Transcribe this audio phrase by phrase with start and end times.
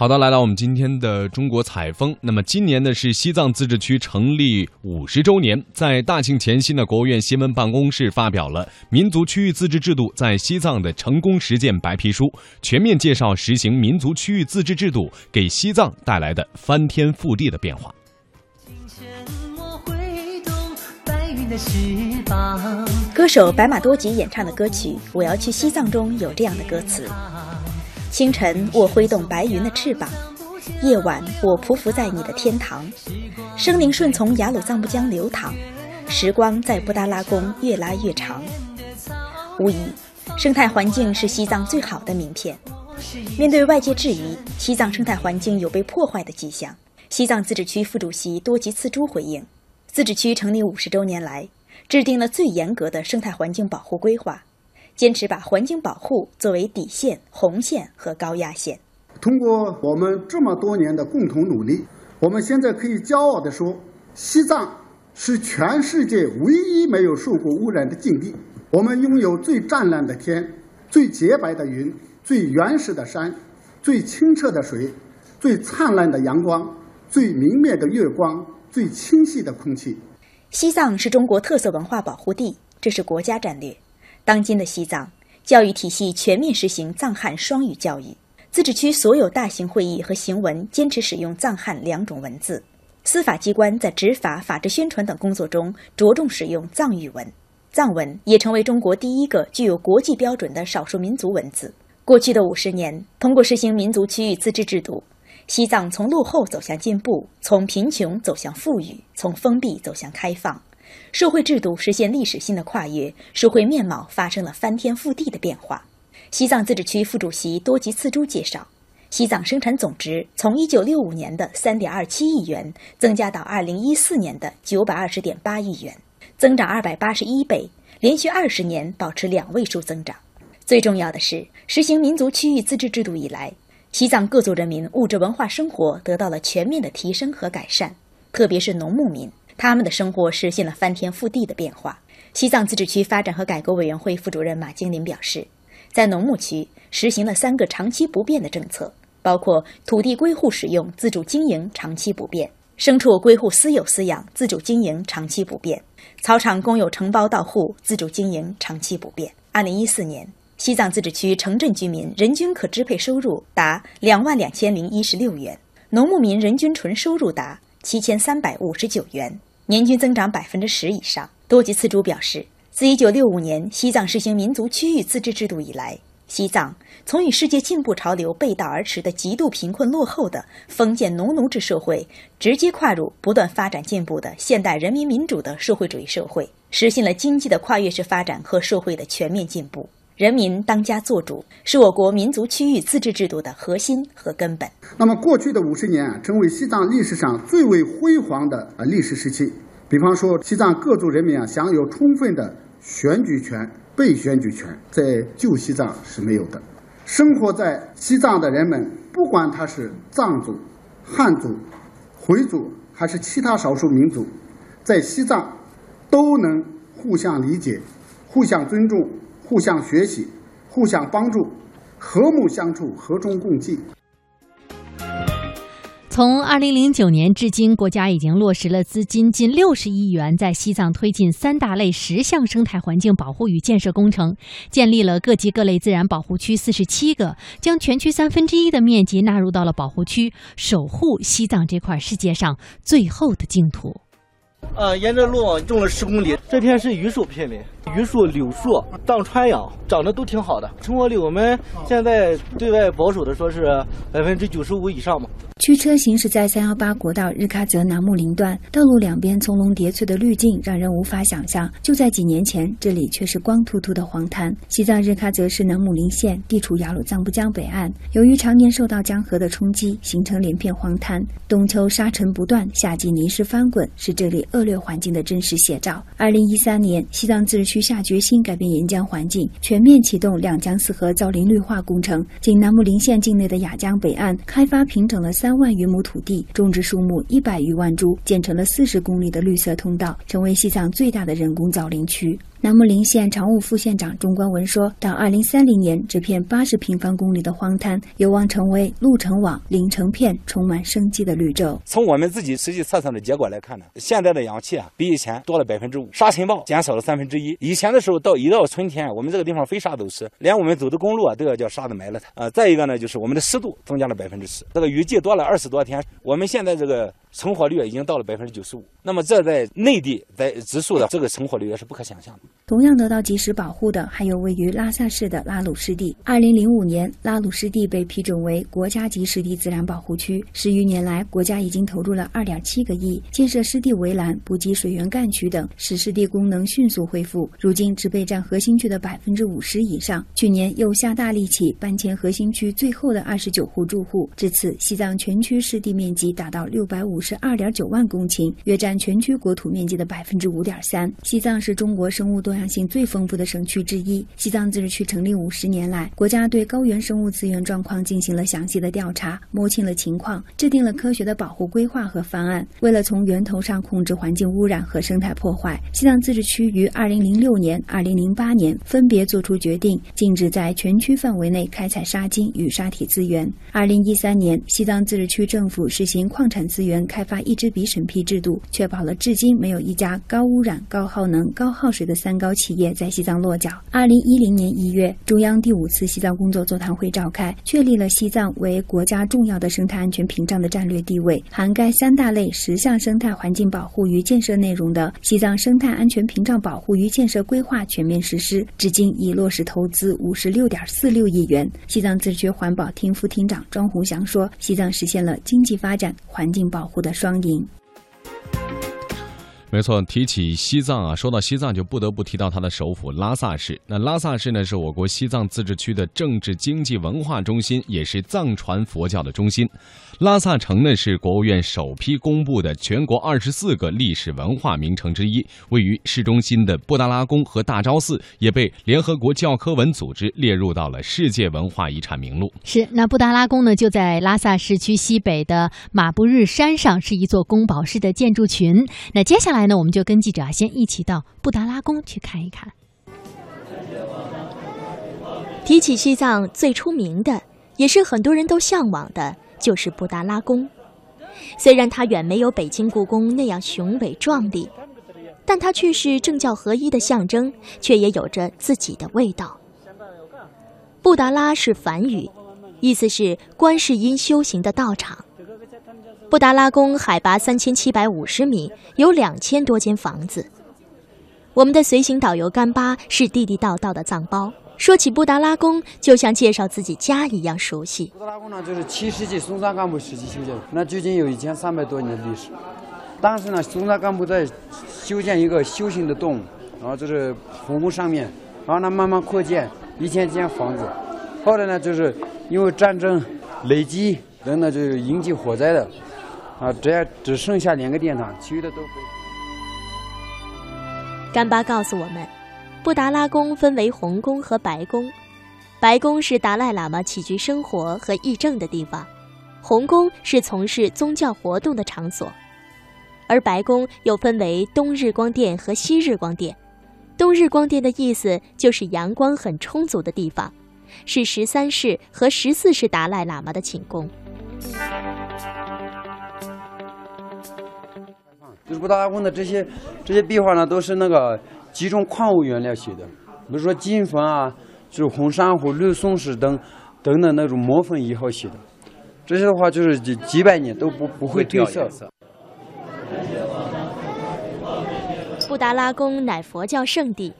[0.00, 2.16] 好的，来到我们今天的中国采风。
[2.22, 12.24] 那么今年呢是西藏自治区成立五十周年，在大庆前夕呢，国务院新闻办公室发表了《民族区域自治制度在西藏的成功实践白皮书》，
[12.62, 17.94] 全面介绍实行民族区域自治制度给西藏带来的翻天覆地的变化。
[23.12, 27.06] 歌手白马多吉演唱的歌曲《我要去西藏》中有这样的歌词。
[28.10, 30.08] 清晨，我挥动白云的翅膀；
[30.82, 32.84] 夜晚，我匍匐在你的天堂。
[33.56, 35.54] 生灵顺从雅鲁藏布江流淌，
[36.08, 38.42] 时光在布达拉宫越拉越长。
[39.60, 39.76] 无疑，
[40.36, 42.58] 生态环境是西藏最好的名片。
[43.38, 46.74] 面对外界质疑，西藏生态环境有被破坏的迹象，
[47.10, 49.46] 西藏自治区副主席多吉次珠回应：
[49.86, 51.48] 自治区成立五十周年来，
[51.88, 54.42] 制定了最严格的生态环境保护规划。
[55.00, 58.78] 坚持把环境保护作为底线、红线和高压线。
[59.18, 61.86] 通过我们这么多年的共同努力，
[62.20, 63.74] 我们现在可以骄傲地说，
[64.12, 64.76] 西藏
[65.14, 68.36] 是全世界唯一没有受过污染的境地。
[68.70, 70.46] 我们拥有最湛蓝的天、
[70.90, 71.90] 最洁白的云、
[72.22, 73.34] 最原始的山、
[73.80, 74.92] 最清澈的水、
[75.40, 76.76] 最灿烂的阳光、
[77.08, 79.96] 最明灭的月光、最清晰的空气。
[80.50, 83.74] 西藏是中国特色文化保护地，这是国家战略。
[84.24, 85.10] 当今的西藏
[85.44, 88.16] 教育体系全面实行藏汉双语教育，
[88.50, 92.62] 自治区所有大型会议和行文坚持使用藏汉两种文字，
[93.02, 97.26] 司法机关在执法、法治宣传等工作中着重使用藏语文，
[97.72, 101.72] 藏文也成为中国第一个具有国际标准的少数民族文字。
[102.04, 105.02] 过去的五十年，通过实行民族区域自治制度，
[105.46, 110.60] 西藏从落后走向进步，从贫穷走向富裕，从封闭走向开放。
[111.12, 115.84] 社会制度实现历史性的跨越，社会面貌发生了翻天覆地的变化。
[116.30, 118.66] 西藏自治区副主席多吉次珠介绍，
[119.10, 125.96] 西藏生产总值从1965年的3.27亿元增加到2014年的920.8亿元，
[126.38, 130.14] 增长281倍，连续二十年保持两位数增长。
[130.64, 133.52] 最重要的是，实行民族区域自治制度以来，
[133.90, 137.92] 西藏各族人民物质文化生活得到了全面的提升和改善，
[138.30, 139.28] 特别是农牧民。
[139.60, 142.00] 他们的生活实现了翻天覆地的变化。
[142.32, 145.46] 西藏自治区发展和改革委员会副主任马金林表示，
[145.92, 155.78] 在农牧区实行了三个长期不变的政策，包括土地归户使用自主经营长期不变，牲畜归户私有饲养自主经营长期不变，
[156.22, 159.30] 草场公有承包到户自主经营长期不变。
[159.52, 160.26] 二零一四年，
[160.56, 165.58] 西藏自治区城镇居民人均可支配收入达两万两千零一十六元，
[165.90, 169.38] 农牧民人均纯收入达七千三百五十九元。
[169.70, 171.30] 年均增长百分之十以上。
[171.46, 176.74] 多吉次珠表示，自一九六五年西藏实行民族区域自治制度以来，西藏
[177.06, 182.04] 从与世界进步潮流背道而驰的极度贫困落后的封建农奴制社会，
[182.40, 189.88] 直接跨入不断发展进步的现代人民民主的社会主义社会，实现了经济的跨越式发展和社会的全面进步。
[190.20, 194.68] 人民当家作主，是我国民族区域自治制度的核心和根本。
[194.98, 199.50] 那么，过去的五十年啊，成为西藏历史上最为辉煌的啊历史时期。
[199.88, 203.66] 比方说，西藏各族人民啊，享有充分的选举权、
[203.96, 205.02] 被选举权，在
[205.38, 206.60] 旧西藏是没有的。
[207.06, 210.54] 生活在西藏的人们，不管他是藏族、
[211.02, 211.56] 汉族、
[212.14, 214.26] 回族，还是其他少数民族，
[214.84, 215.50] 在西藏
[216.10, 216.62] 都能
[216.94, 217.80] 互相理解、
[218.28, 219.08] 互相尊重、
[219.50, 220.28] 互相学习、
[220.68, 221.44] 互相帮助，
[221.98, 223.80] 和睦相处、和衷共济。
[226.08, 234.36] 从二零零九年至今，国家已经落实了资金近六十亿元，在西藏推进三大类十项生态环境保护与建设工程，
[234.70, 244.00] 建立了各级各类自然保护区四十七个，将全区三分之一的面积纳入到了保护区，守护西藏这块世界上最后的净土。
[244.76, 247.60] 呃，沿着路种了十公里，这片是榆树片林。
[247.94, 253.64] 榆树、柳树当川养，长得都挺好的，成活率我们现在对外保守的说是
[254.12, 255.28] 百分之九十五以上嘛。
[255.58, 261.70] 驱车行驶在三幺八国道日喀则南木林段，道路两边葱茏叠翠的绿径让人无法想象。
[261.82, 264.56] 就在几年前，这里却是光秃秃的黄滩。
[264.68, 271.22] 西藏日喀则市南木林县地处雅鲁藏布江北岸，由于常年受到江河的冲击，形成连片荒滩。
[271.46, 276.02] 冬秋沙尘不断，夏季泥石翻滚，是这里恶劣环境的真实写照。
[276.16, 282.24] 二零一三年，西藏自治区下决心改变沿江环境，全面启动两江四河造林绿化工程。
[282.40, 285.50] 仅南木林县境内的雅江北岸，开发平整了三。
[285.50, 292.38] 三万余亩土地，种植树木一百余万株，建成了四十公里的绿色通道，成为西藏最大的人工造林区。
[292.62, 301.80] 南木林县常务副县长钟光文说：“到二零三零年，这片八十平方公里的荒滩有望成为路成网、林成片、充满生机的绿洲。
[301.86, 307.56] 从我们自己实际测算的结果来看呢，现在的氧气啊比以前多了百分之五，沙尘暴减少了三分之一。
[307.60, 312.28] 以前的时候，到一到春天，我们这个地方飞沙走石，连我们走的公路啊都要叫沙子埋了它。
[312.34, 322.40] 呃，再一个呢，就是我们的湿度增加了百分之十，这个雨季多了二十多天，我们现在这个。”成活率已经到了百分之九十五，那么这在内地在植树的这个成活率也是不可想象的。
[322.66, 326.16] 同样得到及时保护的还有位于拉萨市的拉鲁湿地。
[326.24, 330.44] 二零零五年，拉鲁湿地被批准为国家级湿地自然保护区。
[330.52, 337.48] 十余年来，国家已经投入了二点七个亿建设湿地围栏、补给水源干渠等，使湿地功能迅速恢复。
[337.60, 340.24] 如今只备占核心区的百分之五十以上。
[340.34, 347.19] 去年又下大力气搬迁核心区最后的二十九户住户，至此西藏全区湿地面积达到六百五。
[347.20, 351.12] 是二点九万公顷，约占全区国土面积的百分之五点三。
[351.22, 354.26] 西藏是中国生物多样性最丰富的省区之一。
[354.36, 362.66] 西藏自治区成立五十年来，国家对高原生物资源状况进行了详细的调查，摸清了情况，制定了科学的保护规划和方案。
[362.80, 373.50] 为了从源头上控制环境污染和生态破坏，西藏自治区于二零零六年、二零零八年分别作出决定，禁止在全区范围内开采沙金与沙体资源。
[373.72, 377.06] 二零一三年，西藏自治区政府实行矿产资源。
[377.10, 383.68] 开发一支笔审批制度，确保了至今没有一家高污染、高耗能、高耗水的“三高”企业在西藏落脚。
[383.90, 391.42] 二零一零年一月，中央第五次西藏工作座谈会召开，确立了西藏为国家重要的生态安全屏障的战略地位。
[391.50, 401.68] 涵盖三大类十项生态环境保护与建设内容的《西藏生态安全屏障保护与建设规划》全面实施，至今已落实投资五十六点四六亿元。
[401.88, 407.66] 西藏自治区环保厅副厅长庄洪祥说：“西藏实现了经济发展、环境保护。”的双赢。
[409.72, 413.80] 没错，提起西藏啊，说到西藏就不得不提到它的首府拉萨市。
[413.86, 419.68] 那拉萨市呢，是我国西藏自治区的政治、经济、文化中心，也是藏传佛教的中心。
[420.18, 425.46] 拉萨城呢是国务院首批公布的全国二十四个历史文化名城之一。
[425.70, 432.52] 位于市中心的布达拉宫和大昭寺也被联合国教科文组织列入到了世界文化遗产名录。
[432.64, 438.86] 是，那布达拉宫呢就在拉萨市区西北的马布日山上，是一座宫堡式的建筑群。
[439.14, 442.72] 那接下来呢，我们就跟记者先一起到布达拉宫去看一看。
[445.64, 447.42] 提起西藏最出名的，
[447.76, 449.36] 也是很多人都向往的。
[449.60, 450.66] 就是布达拉宫，
[451.58, 454.66] 虽然它远没有北京故宫那样雄伟壮丽，
[455.44, 459.54] 但它却是政教合一的象征，却也有着自己的味道。
[461.02, 462.30] 布达拉是梵语，
[462.80, 465.22] 意思是观世音修行的道场。
[466.30, 470.46] 布达拉宫海拔三千七百五十米，有两千多间房子。
[471.54, 474.52] 我们的随行导游甘巴是地地道道的藏包。
[474.76, 478.12] 说起布达拉宫，就像介绍自己家一样熟悉。
[478.16, 482.50] 布达拉宫呢，就是七世纪松赞干布时期修建的，那距今有一千三百多年的历史。
[483.20, 484.46] 当时呢，松赞干布在
[485.02, 486.40] 修建一个修行的洞，
[486.80, 487.34] 然后就是
[487.66, 488.30] 红宫上面，
[488.64, 489.68] 然后呢慢慢扩建
[489.98, 490.84] 一千间房子。
[491.44, 492.14] 后来呢，就是
[492.48, 493.20] 因为战争、
[493.64, 495.86] 累积等等，就是引起火灾的，
[496.60, 498.88] 啊，只要只剩下两个殿堂，其余的都被。
[501.32, 502.26] 甘巴告诉我们。
[502.82, 505.06] 布达拉宫分为红宫和白宫，
[505.80, 509.06] 白宫是达赖喇嘛起居生活和议政的地方，
[509.60, 512.32] 红宫是从事宗教活动的场所，
[513.28, 516.56] 而白宫又分为东日光殿和西日光殿。
[517.18, 520.50] 东日光殿的意思就是阳光很充足的地方，
[521.04, 524.08] 是十三世和十四世达赖喇嘛的寝宫。
[528.70, 529.66] 就是布达拉宫的这些
[530.04, 531.38] 这些壁画呢，都是那个。
[531.72, 533.04] 几种矿物原料写的，
[533.46, 534.52] 比如说金粉啊，
[534.90, 536.58] 就是红珊瑚、绿松石等
[537.00, 538.54] 等等那种磨粉以后写的，
[539.24, 542.10] 这些的话就是几几百年都不不会褪色。
[545.48, 547.32] 布达拉宫乃佛教圣地，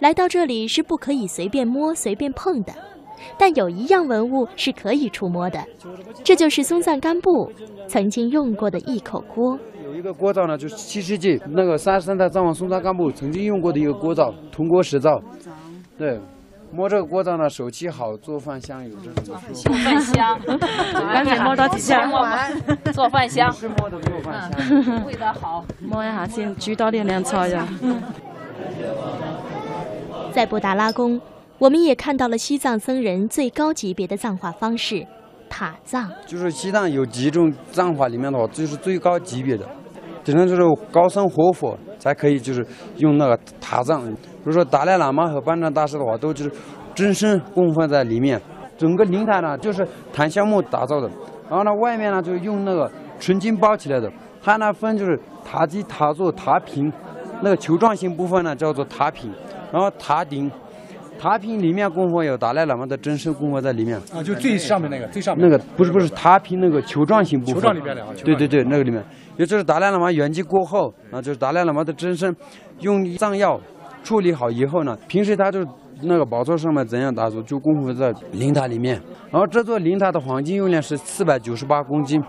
[0.00, 2.72] 来到这里是不可以随便摸、随便碰的。
[3.36, 5.62] 但有一样文物是可以触摸的，
[6.24, 7.52] 这就是松赞干布
[7.86, 9.58] 曾经用过的一口锅。
[9.94, 15.22] 有一个锅灶呢，就是七世纪那个三十三代藏王松赞干布曾经用过的一个锅灶，铜锅石灶。
[15.96, 16.18] 对，
[16.72, 20.40] 摸这个锅灶呢，手气好，做饭香，有这种做饭香，
[21.12, 22.52] 赶紧摸到底下，摸完
[22.92, 27.64] 做饭香， 是摸的做饭香，味道好，摸一下先，举到练练操呀。
[30.32, 31.20] 在布达拉宫，
[31.60, 35.06] 我们也看到了西藏僧人最高级别的藏化方式——
[35.48, 36.10] 塔藏。
[36.26, 39.64] 就是西藏有几种藏法里面的话，就是最高级别的。
[40.24, 42.66] 只能就是高僧活佛才可以就是
[42.96, 44.04] 用那个塔葬。
[44.12, 46.50] 比如说达赖喇嘛和班禅大师的话，都就是
[46.94, 48.40] 真身供奉在里面。
[48.76, 51.08] 整个灵塔呢，就是檀香木打造的，
[51.48, 52.90] 然后呢，外面呢就是用那个
[53.20, 54.10] 纯金包起来的。
[54.42, 56.92] 它呢分就是塔基、塔座、塔坪，
[57.42, 59.32] 那个球状形部分呢叫做塔坪，
[59.70, 60.50] 然后塔顶。
[61.18, 69.02] 塔坪里面供奉有达赖喇嘛的真身供奉在里面啊，就最上面那个，最上面那个不是不是塔坪那个球状形部分，球状里面的啊，对对对，那个里面，
[69.36, 72.34] 也就是达赖喇嘛圆寂过后啊，就是达赖喇嘛的真身，
[72.80, 73.60] 用藏药
[74.02, 75.64] 处理好以后呢，平时他就
[76.02, 79.00] 那个宝座上面怎样打坐，就供奉在灵塔里面。
[79.30, 82.22] 然后这座灵塔的黄金用量是四百九十八公斤。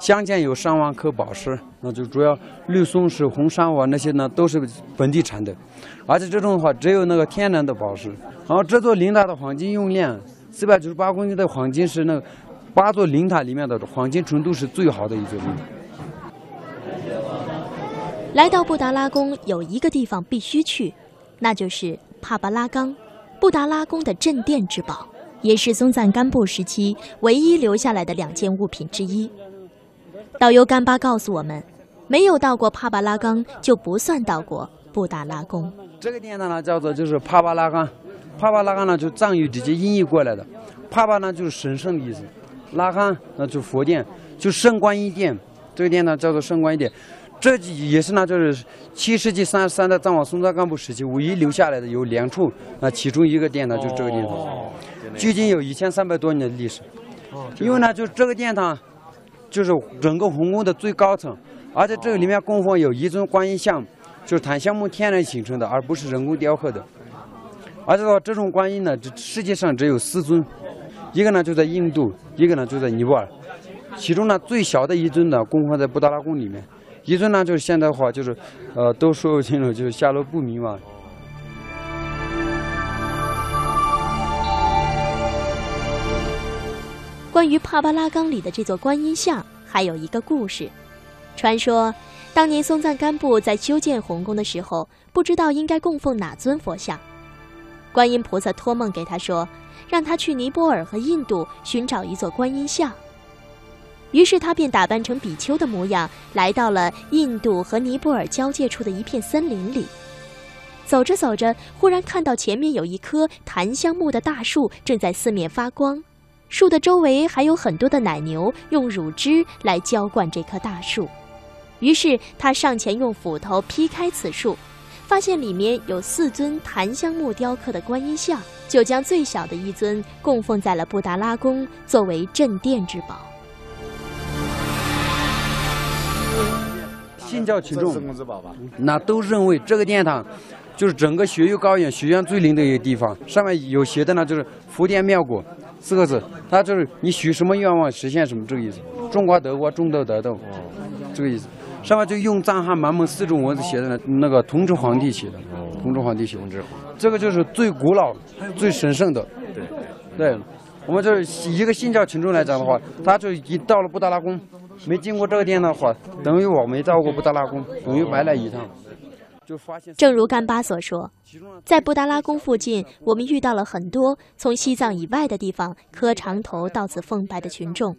[0.00, 2.36] 镶嵌有上万颗宝石，那就主要
[2.68, 4.60] 绿松石、红珊瑚那些呢，都是
[4.96, 5.54] 本地产的，
[6.06, 8.08] 而且这种的话只有那个天然的宝石。
[8.48, 10.18] 然后这座灵塔的黄金用量
[10.50, 12.24] 四百九十八公斤的黄金是那个
[12.72, 15.38] 八座灵塔里面的黄金纯度是最好的一座。
[18.32, 20.94] 来到布达拉宫有一个地方必须去，
[21.40, 22.94] 那就是帕巴拉冈，
[23.38, 25.06] 布达拉宫的镇殿之宝，
[25.42, 29.30] 也是松赞干布时期唯一留下来的两件物品之一。
[30.38, 31.62] 导游干巴告诉我们，
[32.06, 35.70] 没有到过帕巴拉冈就不算到过布达拉宫。
[35.98, 37.86] 这个殿堂呢叫做就是帕巴拉冈，
[38.38, 40.44] 帕巴拉冈呢就藏语直接音译过来的，
[40.90, 42.22] 帕巴呢就是神圣的意思，
[42.72, 44.04] 拉冈那就佛殿，
[44.38, 45.38] 就圣观音殿。
[45.74, 46.90] 这个殿呢叫做圣观音殿，
[47.38, 54.36] 这也是呢就是七世纪三十三代藏王松赞干布时期唯一留下来的有两处，那其中一个殿呢就是这个殿堂，
[55.16, 56.80] 距今有一千三百多年的历史。
[57.60, 58.78] 因为呢就这个殿堂。
[59.50, 61.36] 就是整个皇宫的最高层，
[61.74, 63.84] 而且这个里面供奉有一尊观音像，
[64.24, 66.82] 就是檀香木天然形成的，而不是人工雕刻的。
[67.84, 70.44] 而且的话这种观音呢，这世界上只有四尊，
[71.12, 73.28] 一个呢就在印度，一个呢就在尼泊尔，
[73.96, 76.62] 其中呢最小的一尊呢供奉在布达拉宫里面，
[77.04, 78.36] 一尊呢就是现在的话就是，
[78.74, 80.78] 呃，都说不清楚，就是下落不明嘛。
[87.32, 90.68] 关于帕巴拉冈里的这座观音像，还有一个故事。
[91.36, 91.94] 传说，
[92.34, 96.98] 当年松赞干布在修建红宫的时候，不知道应该供奉哪尊佛像。
[97.92, 99.48] 观音菩萨托梦给他说，
[99.88, 102.92] 让他去尼泊尔和印度寻找一座观音像。
[104.10, 109.86] 于是他便打扮成比丘的模样，来到了印度和尼泊尔交界处的一片森林里。
[110.84, 116.02] 走着走着，忽然看到前面有一棵檀香木的大树正在四面发光。
[116.50, 121.08] 树的周围还有很多的奶牛用乳汁来浇灌这棵大树，
[121.78, 124.58] 于是他上前用斧头劈开此树，
[125.06, 133.20] 发现里面有四尊檀香木雕刻的观音像，就将最小的一尊供奉在了布达拉宫，作为镇殿之宝。
[137.18, 137.96] 信教群众
[138.76, 140.26] 那都认为这个殿堂
[140.76, 145.44] 就是整个雪域高原学院最灵的一个地方，上面有写的呢，就是福殿妙果。
[145.80, 148.80] 四个字，他就是你许什么愿望实现什么这个意思。
[149.10, 150.38] 种瓜得瓜，种豆得豆，
[151.12, 151.48] 这个意思。
[151.82, 155.38] 上面就用藏汉满蒙四种文字写的，那个同治皇帝写的，
[155.82, 156.42] 同治皇帝写的。
[156.98, 158.14] 这个就是最古老、
[158.54, 159.26] 最神圣的。
[159.54, 159.64] 对，
[160.18, 160.38] 对，
[160.86, 164.38] 我们就是一个信教群众来讲的话，他就一到了布达拉宫，
[164.86, 165.90] 没经过这个殿的话，
[166.22, 168.60] 等于我没到过布达拉宫，等于白来一趟。
[169.96, 171.10] 正如干巴所说，
[171.64, 177.96] 在布达拉宫附近，我们遇到了很多从西藏以外的地方磕长头到此奉拜的群众。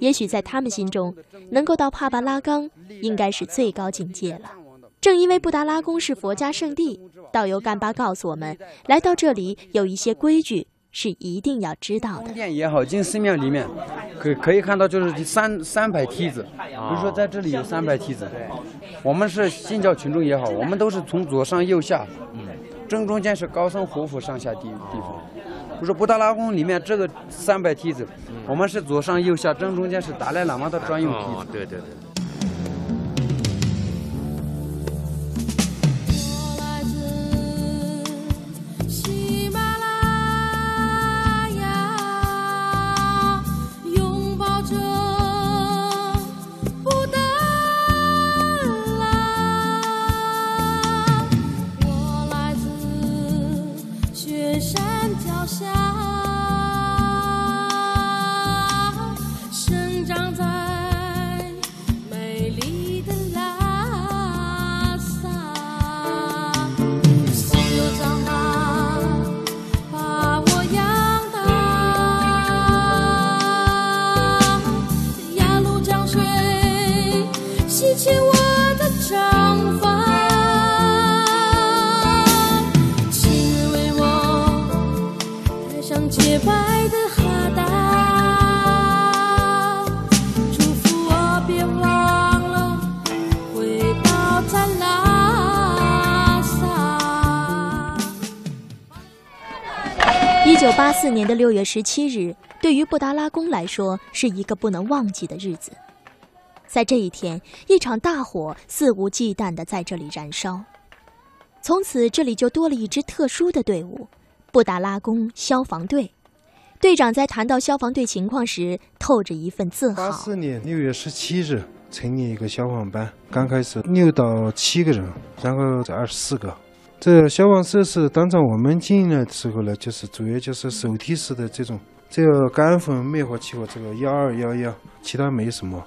[0.00, 1.14] 也许在他们心中，
[1.50, 2.70] 能够到帕巴拉冈
[3.00, 4.52] 应该是最高境界了。
[5.00, 7.00] 正因为布达拉宫是佛家圣地，
[7.32, 10.68] 导游干巴告诉我们，来到这里有一些规矩。
[10.92, 12.32] 是一定要知道的。
[12.32, 13.66] 殿也好，进寺庙里面，
[14.20, 18.28] 可可以看到就是三三排梯子，比如说在这里有三排梯子。
[19.02, 22.06] 我们是信教群众也好，我们都是从左上右下，
[22.86, 25.20] 正中间是高僧活佛上下地地方。
[25.34, 28.06] 比如说布达拉宫里面这个三排梯子，
[28.46, 31.46] 我们是左上右下，正中间是达赖喇嘛的专用梯子。
[31.50, 31.88] 对对对。
[101.02, 105.72] 四年的六月十七日，对于布达拉宫来说是一个不能忘记的日子。
[106.68, 110.62] 在这一天，一场大火肆无忌惮地在这里燃烧，
[111.60, 114.06] 从此这里就多了一支特殊的队伍——
[114.52, 116.12] 布达拉宫消防队。
[116.80, 120.08] 队长在谈到消防队情况时，透着一份自豪。
[120.08, 125.04] 八四年六月十七日成立一个消防班，刚开始六到七个人，
[125.42, 126.56] 然后这二十四个。
[127.04, 131.76] 这消防设施，当初我们进来的时候呢，就是主要就是手提式的这种，
[132.08, 135.82] 这个干粉灭火器和这个幺二幺幺，其他没什么。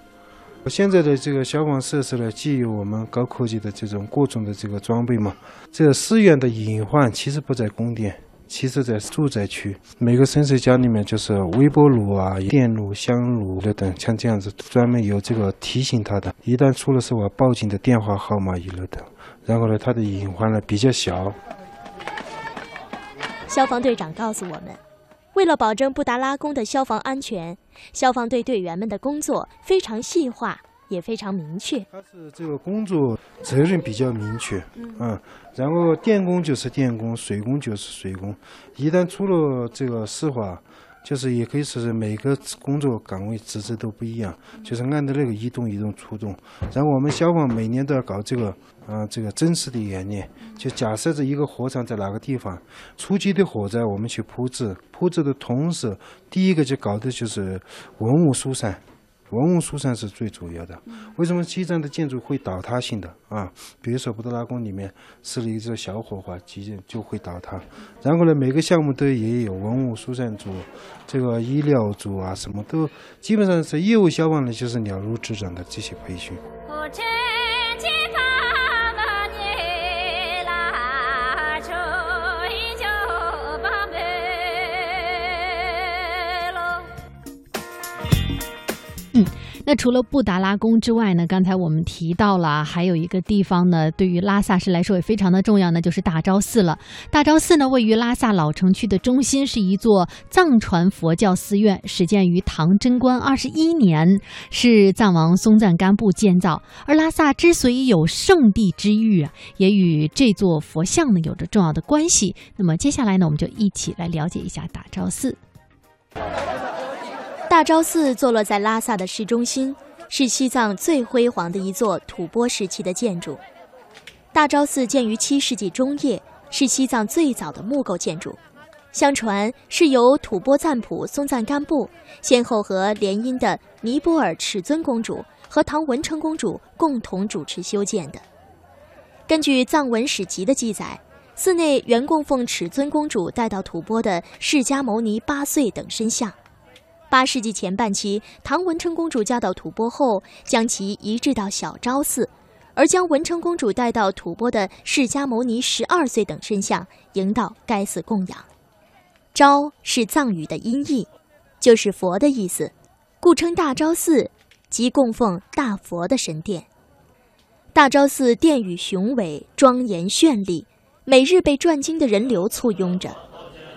[0.68, 5.34] 现在的这个消防设施呢，既有我们高科技的这种各种的这个装备嘛。
[5.72, 8.14] 这个事源的隐患其实不在供电，
[8.46, 9.74] 其实在住宅区。
[10.00, 19.02] 每个深水家里面就是微波炉啊、电炉、香炉等等，像这样子专门有这个提醒他的，一旦出了事我报警的电话号码一类的。
[19.46, 21.32] 然后呢，它的隐患呢比较小。
[23.48, 24.76] 消防队长告诉我们，
[25.36, 27.58] 为了保证布达拉宫的消防安全，
[27.94, 30.60] 消防队队员们的工作非常细化，
[30.90, 31.80] 也非常明确。
[31.92, 34.62] 他是这个工作责任比较明确，
[35.00, 35.18] 嗯，
[35.54, 38.36] 然后电工就是电工，水工就是水工，
[38.76, 40.60] 一旦出了这个事话。
[41.06, 46.36] 就是也可以说是每个工作岗位职责都不一样，就是按照那个一动一动出动。
[46.74, 48.52] 然后我们消防每年都要搞这个，
[48.88, 50.30] 啊，这个真实的演练。
[50.58, 52.62] 就假设着一个火场在哪个地方，
[52.98, 55.98] 初期的火灾我们去扑治，扑治的同时，
[56.30, 57.60] 第一个就搞的就是
[58.00, 58.80] 文物疏散。
[59.32, 60.80] 文物疏散是最主要的。
[61.18, 63.52] 为什么西藏的建筑会倒塌性的啊？
[63.82, 67.60] 比如说布达拉宫里面是了一个小火花，直接就会倒塌。
[68.04, 70.52] 然后呢，每个项目都也有文物疏散组，
[71.08, 72.88] 这个医疗组啊，什么都
[73.20, 76.38] 基本上是业务消防的，就是了如指掌的这些培训。
[89.66, 91.26] 那除了布达拉宫之外呢？
[91.28, 96.78] 刚才我们提到了，还有一个地方呢，对于拉萨市来说也非常的重要，那就是大昭寺了。
[97.10, 106.62] 大昭寺呢，位于拉萨老城区的中心，是一座藏传佛教寺院，始建于唐贞观二十一年，是藏王松赞干布建造。
[106.86, 112.36] 而拉萨之所以有圣地之誉啊，也与这座佛像呢有着重要的关系。
[112.56, 115.36] 那么接下来呢，我们就一起来了解一下大昭寺。
[117.50, 119.74] 大昭寺坐落在拉萨的市中心，
[120.10, 123.38] 是西藏最辉煌的一座吐蕃时期的建筑。
[124.34, 128.36] 大昭寺建于七世纪中叶，是西藏最早的木构建筑。
[128.92, 131.90] 相传是由吐蕃赞普松赞干布
[132.22, 138.20] 先后和联姻的尼泊尔尺尊公主和唐文成公主共同主持修建的。
[139.28, 141.00] 根据藏文史籍的记载，
[141.36, 146.32] 寺内原供奉尺尊公主带到吐蕃的释迦牟尼八岁等身像。
[147.10, 152.28] 八世纪前半期，唐文成公主嫁到吐蕃后，将其移至到小昭寺，
[152.74, 158.38] 而将文成公主带到吐蕃的释迦牟尼十二岁等身像迎到该寺供养。
[159.34, 161.08] 昭是藏语的音译，
[161.60, 162.72] 就是佛的意思，
[163.20, 164.30] 故称大昭寺，
[164.70, 166.66] 即供奉大佛的神殿。
[167.72, 170.66] 大昭寺殿宇雄伟、庄严绚丽，
[171.04, 173.16] 每日被转经的人流簇拥着，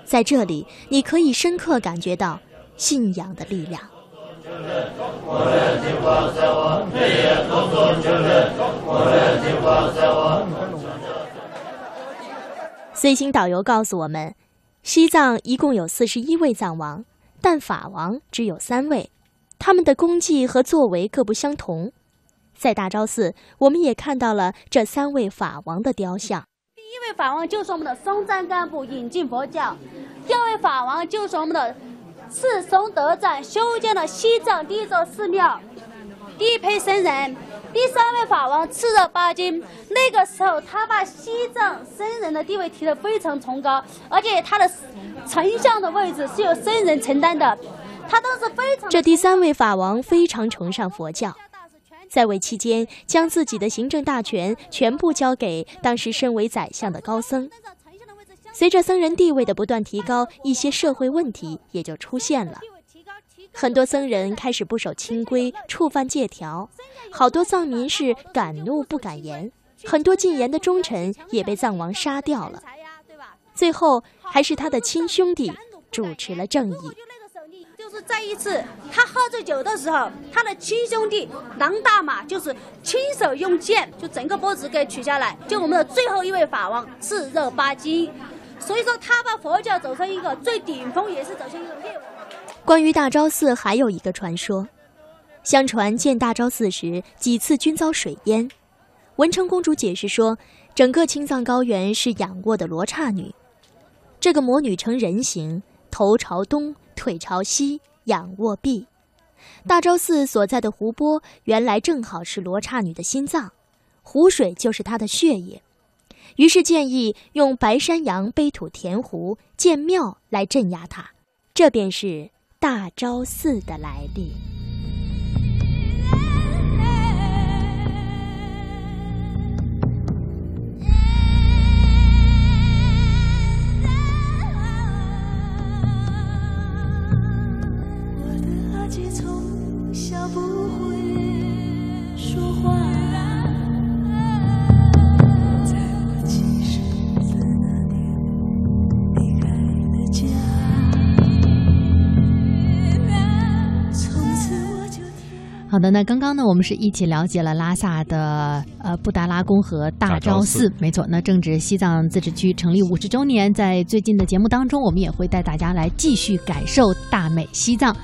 [0.04, 2.40] 在这里，你可以深刻感觉到。
[2.78, 3.82] 信仰的力量。
[12.94, 14.34] 随行导游告诉我们，
[14.82, 17.04] 西藏一共有四十一位藏王，
[17.42, 19.10] 但法王只有三位，
[19.58, 21.92] 他们的功绩和作为各不相同。
[22.56, 26.44] 在大昭寺，我们也看到了这三位法王的雕像。
[26.74, 29.76] 第一位法王就是我们的松赞干布引进佛教，
[30.26, 31.74] 第二位法王就是我们的。
[32.30, 35.58] 赤松德赞修建了西藏第一座寺庙，
[36.36, 37.36] 第一批僧人。
[37.70, 44.70] 第三位法王赤热巴金，那个时候他把西藏僧人的地位提得非常崇高，而且他的
[45.26, 47.58] 丞相的位置是由僧人承担的。
[48.08, 48.88] 他当时非常。
[48.88, 51.36] 这第三位法王非常崇尚佛教，
[52.08, 57.50] 在位期间将自己的行政大权全部交给当时身为宰相的高僧。
[58.58, 62.58] 随着僧人地位的不断提高，一些社会问题也就出现了。
[63.52, 66.68] 很多僧人开始不守清规，触犯戒条，
[67.12, 69.52] 好多藏民是敢怒不敢言，
[69.84, 72.60] 很多进言的忠臣也被藏王杀掉了。
[73.54, 75.52] 最后，还是他的亲兄弟
[75.92, 76.90] 主持了正义。
[77.78, 85.38] 就是在一次他喝醉酒的时候，他的亲兄弟狼大马就是亲手用剑就整个脖子给取下来。
[85.46, 88.10] 就我们的最后一位法王是热巴金。
[88.58, 92.02] 所以说他把佛教走上一个最顶峰，也是走向一个灭亡。
[92.64, 94.68] 关于大昭寺还有一个传说，
[95.42, 98.48] 相传建大昭寺时几次均遭水淹。
[99.16, 100.36] 文成公主解释说，
[100.74, 103.34] 整个青藏高原是仰卧的罗刹女，
[104.20, 108.86] 这个魔女呈人形，头朝东，腿朝西，仰卧壁。
[109.66, 113.50] 大昭寺所在的湖泊原来正好是罗刹女的心脏，
[114.02, 115.62] 湖水就是她的血液。
[116.38, 121.10] 于是建议用白山羊背土填湖建庙来镇压他，
[121.52, 124.30] 这便是大昭寺的来历。
[155.78, 161.06] 好的，那刚刚呢，我们是一起了解了拉萨的呃布达拉宫和大昭寺，没错。
[161.08, 167.94] 那正值西藏自治区成立五十周年，在最近的节目当中，我们也会带大家来继续感受大美西藏。